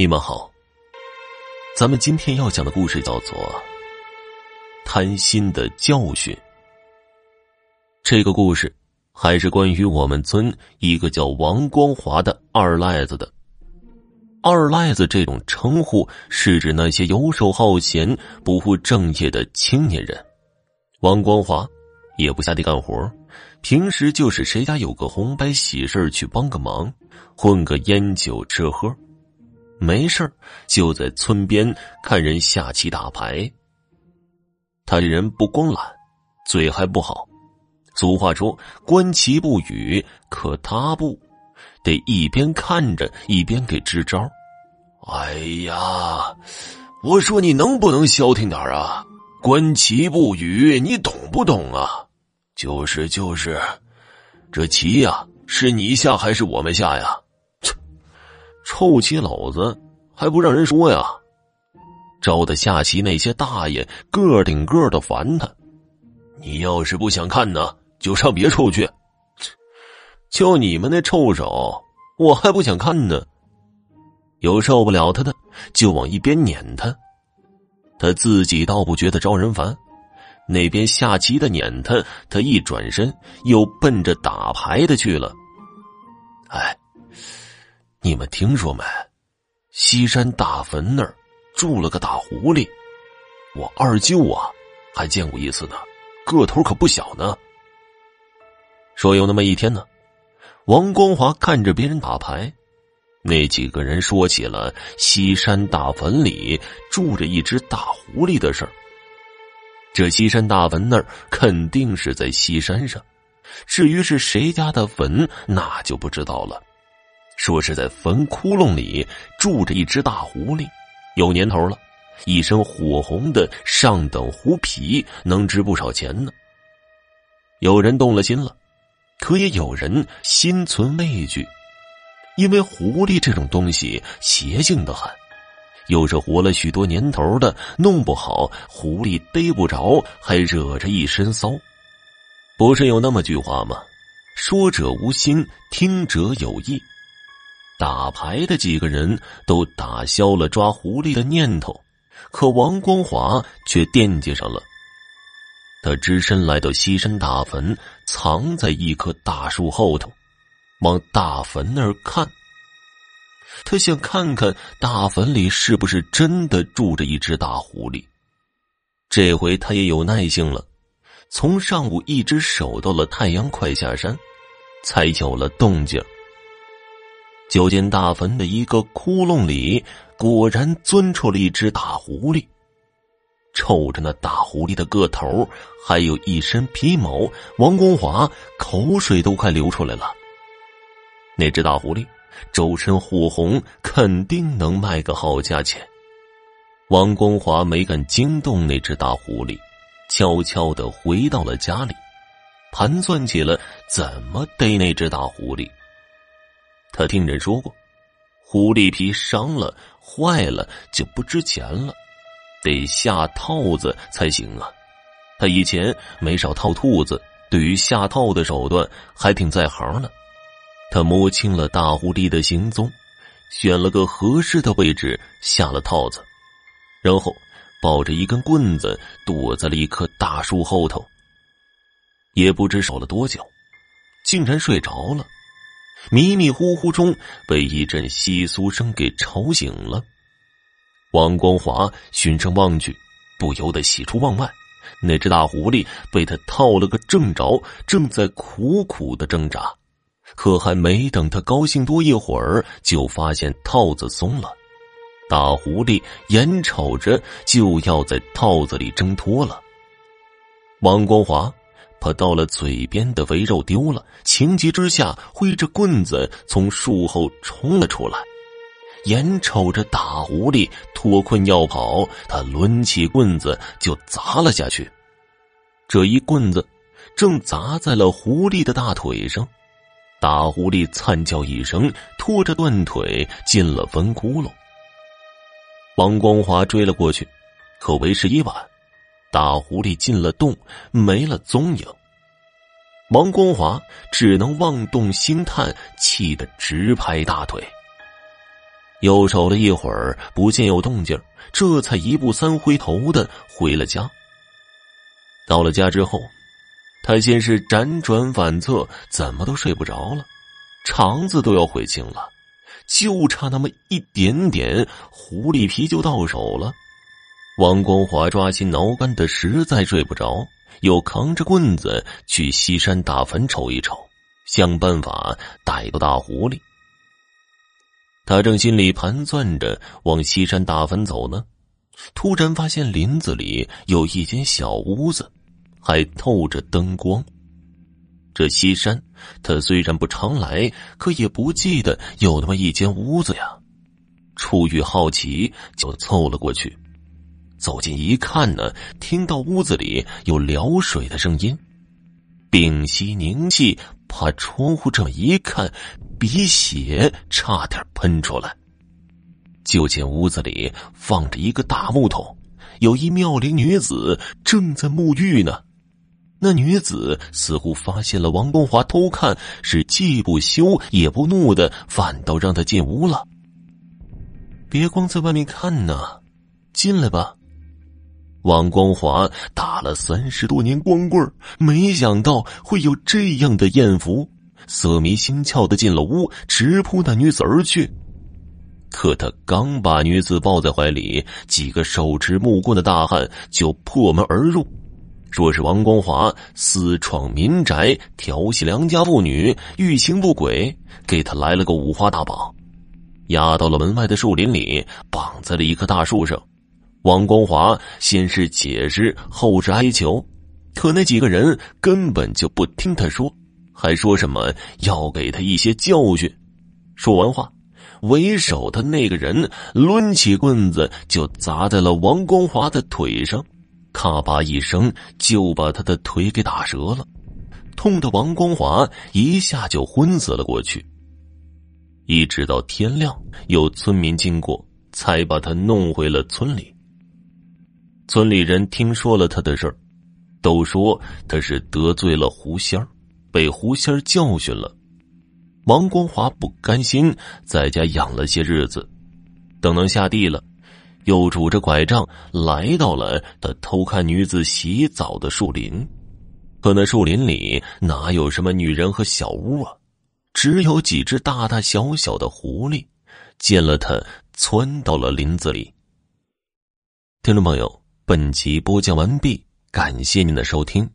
[0.00, 0.50] 你们好，
[1.76, 3.36] 咱们今天要讲的故事叫做
[4.82, 6.34] 《贪心的教训》。
[8.02, 8.74] 这个故事
[9.12, 13.30] 还是关于我们村一个叫王光华的二赖子的。
[14.42, 20.18] 二赖子这种称呼是指那些游手好闲、不务正业的青年人。
[21.00, 21.68] 王光华
[22.16, 23.12] 也不下地干活，
[23.60, 26.90] 平时就是谁家有个红白喜事去帮个忙，
[27.36, 28.88] 混个烟酒吃喝，
[29.80, 30.30] 没事
[30.66, 33.50] 就在村边看人下棋打牌。
[34.84, 35.84] 他这人不光懒，
[36.46, 37.26] 嘴还不好。
[37.96, 38.56] 俗话说
[38.86, 41.18] “观棋不语”，可他不。
[41.82, 44.28] 得一边看着一边给支招。
[45.06, 46.36] 哎呀，
[47.02, 49.04] 我说你能不能消停点啊？
[49.42, 52.06] 观棋不语，你懂不懂啊？
[52.54, 53.60] 就是就是，
[54.52, 57.18] 这棋呀，是你下还是我们下呀？
[58.80, 59.78] 切，臭棋老子
[60.14, 61.04] 还不让人说呀？
[62.22, 65.46] 招的下棋那些大爷个顶个的烦他。
[66.40, 68.88] 你要是不想看呢，就上别处去。
[70.30, 71.82] 就你们那臭手，
[72.18, 73.22] 我还不想看呢。
[74.38, 75.34] 有受不了他的，
[75.74, 76.96] 就往一边撵他。
[77.98, 79.76] 他自己倒不觉得招人烦，
[80.48, 83.12] 那边下棋的撵他，他一转身
[83.44, 85.30] 又奔着打牌的去了。
[86.48, 86.74] 哎，
[88.10, 88.82] 你们听说没？
[89.70, 91.14] 西山大坟那儿
[91.54, 92.68] 住了个大狐狸，
[93.54, 94.50] 我二舅啊
[94.92, 95.76] 还见过一次呢，
[96.26, 97.38] 个头可不小呢。
[98.96, 99.84] 说有那么一天呢。
[100.64, 102.52] 王光华看着别人打牌，
[103.22, 108.72] 那几个人说起了西山大坟里住着一只大狐狸的事儿。
[109.94, 113.00] 这西山大坟那儿肯定是在西山上，
[113.66, 116.60] 至于是谁家的坟，那就不知道了。
[117.40, 119.06] 说是在坟窟窿里
[119.38, 120.68] 住着一只大狐狸，
[121.16, 121.78] 有年头了，
[122.26, 126.30] 一身火红的上等狐皮，能值不少钱呢。
[127.60, 128.54] 有人动了心了。
[129.18, 131.46] 可也有人心存畏惧，
[132.36, 135.10] 因为狐狸这种东西邪性的很，
[135.88, 141.52] 又是活了许多年头的，弄不好狐狸逮不着，还惹着一身骚。
[142.58, 143.82] 不是有那么句话吗？
[144.36, 146.78] 说者无心，听者有意。
[147.80, 151.80] 打牌的几个人都打消了抓狐狸的念头，
[152.30, 154.62] 可王光华却惦记上了。
[155.82, 157.74] 他只身来到西山大坟，
[158.06, 160.12] 藏在一棵大树后头，
[160.82, 162.30] 往大坟那儿看。
[163.64, 168.04] 他想看看大坟里是不是真的住着一只大狐狸。
[169.08, 170.62] 这回他也有耐性了，
[171.30, 174.14] 从上午一直守到了太阳快下山，
[174.84, 175.98] 才有了动静。
[177.50, 179.84] 就见大坟的一个窟窿里，
[180.16, 182.46] 果然钻出了一只大狐狸。
[183.52, 185.46] 瞅着那大狐狸的个头，
[185.84, 187.28] 还有一身皮毛，
[187.58, 190.12] 王光华口水都快流出来了。
[191.36, 192.06] 那只大狐狸
[192.52, 195.84] 周身火红，肯定能卖个好价钱。
[196.88, 199.58] 王光华没敢惊动那只大狐狸，
[200.08, 201.92] 悄悄的回到了家里，
[202.70, 205.68] 盘算起了怎么逮那只大狐狸。
[206.92, 207.74] 他听人说过，
[208.44, 211.94] 狐狸皮伤了、坏了就不值钱了。
[212.62, 214.68] 得下套子才行啊！
[215.38, 217.18] 他以前没少套兔子，
[217.50, 220.10] 对于下套的手段还挺在行呢。
[220.90, 222.92] 他摸清了大狐狸的行踪，
[223.50, 226.22] 选了个合适的位置下了套子，
[227.00, 227.34] 然后
[227.80, 231.02] 抱着一根棍子躲在了一棵大树后头。
[232.34, 233.44] 也不知守了多久，
[234.24, 235.24] 竟然睡着了，
[236.10, 237.14] 迷迷糊糊中
[237.46, 240.02] 被一阵窸窣声给吵醒了。
[241.12, 242.96] 王光华循声望去，
[243.38, 244.50] 不由得喜出望外。
[245.02, 249.72] 那只大狐狸被他套了个正着，正在苦苦的挣扎。
[250.36, 254.52] 可还没等他高兴多一会儿，就发现套子松了。
[255.28, 259.60] 大狐狸眼瞅着就要在套子里挣脱了。
[260.80, 261.52] 王光华
[262.00, 268.18] 怕到了嘴边的肥肉丢了，情急之下挥着棍子从树后冲了出来。
[269.04, 274.90] 眼瞅着大狐狸脱困要跑，他抡起棍子就砸了下去。
[275.88, 276.66] 这一棍子
[277.16, 279.46] 正砸在了狐狸的大腿上，
[280.20, 284.50] 大狐狸惨叫一声，拖着断腿进了坟窟窿。
[285.96, 287.26] 王光华追了过去，
[287.78, 288.54] 可为时已晚，
[289.30, 290.56] 大狐狸进了洞，
[290.90, 291.86] 没了踪影。
[293.10, 293.80] 王光华
[294.12, 297.62] 只能望洞兴叹，气得直拍大腿。
[299.00, 301.18] 又守了一会儿，不见有动静，
[301.52, 304.08] 这才一步三回头的回了家。
[305.48, 306.20] 到了家之后，
[307.02, 310.24] 他先是辗转反侧，怎么都睡不着了，
[310.84, 312.28] 肠子都要悔青了，
[312.86, 316.72] 就差那么一点点，狐狸皮就到手了。
[317.60, 320.48] 王光华抓心挠肝的，实在睡不着，
[320.80, 323.94] 又扛着棍子去西山大坟瞅一瞅，
[324.46, 326.58] 想办法逮到大狐狸。
[328.24, 331.44] 他正心里盘算着往西山大坟走呢，
[332.14, 335.30] 突然发现林子里有一间小屋子，
[335.82, 337.22] 还透着灯光。
[338.32, 339.02] 这西山，
[339.42, 343.58] 他虽然不常来，可也不记得有那么一间屋子呀。
[344.34, 346.74] 出于好奇，就凑了过去。
[347.60, 351.56] 走近一看呢，听到屋子里有撩水的声音，
[352.50, 353.78] 屏息凝气，
[354.08, 355.70] 怕窗户这么一看。
[356.18, 358.54] 鼻血差点喷出来，
[359.64, 362.36] 就见屋子里放着一个大木桶，
[362.80, 365.62] 有一妙龄女子正在沐浴呢。
[366.38, 373.26] 那女子似乎发现了王光华偷看，是既不羞也不怒的，反倒让他进屋了。
[374.68, 376.20] 别光在外面看呢，
[376.74, 377.34] 进来吧。
[378.42, 384.28] 王光华打了三十多年光棍没想到会有这样的艳福。
[384.66, 387.90] 色迷心窍的进了屋，直扑那女子而去。
[388.90, 394.66] 可他刚把女子抱在怀里，几个手持木棍的大汉就破门而入，
[395.30, 400.76] 说是王光华私闯民宅，调戏良家妇女，欲行不轨，
[401.06, 402.54] 给他来了个五花大绑，
[403.28, 406.40] 押到了门外的树林里，绑在了一棵大树上。
[407.02, 410.22] 王光华先是解释，后是哀求，
[410.74, 413.34] 可那几个人根本就不听他说。
[413.72, 416.30] 还说什么要给他一些教训？
[416.96, 417.50] 说完话，
[418.02, 423.42] 为首的那个人抡起棍子就砸在了王光华的腿上，
[423.94, 427.06] 咔吧一声就把他的腿给打折了，
[427.74, 430.84] 痛的王光华一下就昏死了过去。
[432.04, 433.18] 一直到天亮，
[433.48, 434.62] 有村民经过，
[434.92, 436.74] 才把他弄回了村里。
[438.10, 439.76] 村里人听说了他的事儿，
[440.42, 442.84] 都说他是得罪了狐仙。
[443.30, 444.76] 被狐仙教训了，
[445.66, 447.14] 王光华不甘心，
[447.44, 448.90] 在家养了些日子。
[449.60, 450.42] 等能下地了，
[451.04, 455.86] 又拄着拐杖来到了他偷看女子洗澡的树林。
[456.60, 459.72] 可那树林里哪有什么女人和小屋啊？
[460.34, 462.84] 只有几只大大小小的狐狸。
[463.38, 465.72] 见了他，窜到了林子里。
[467.22, 467.79] 听众朋友，
[468.10, 470.90] 本集播讲完毕，感谢您的收听。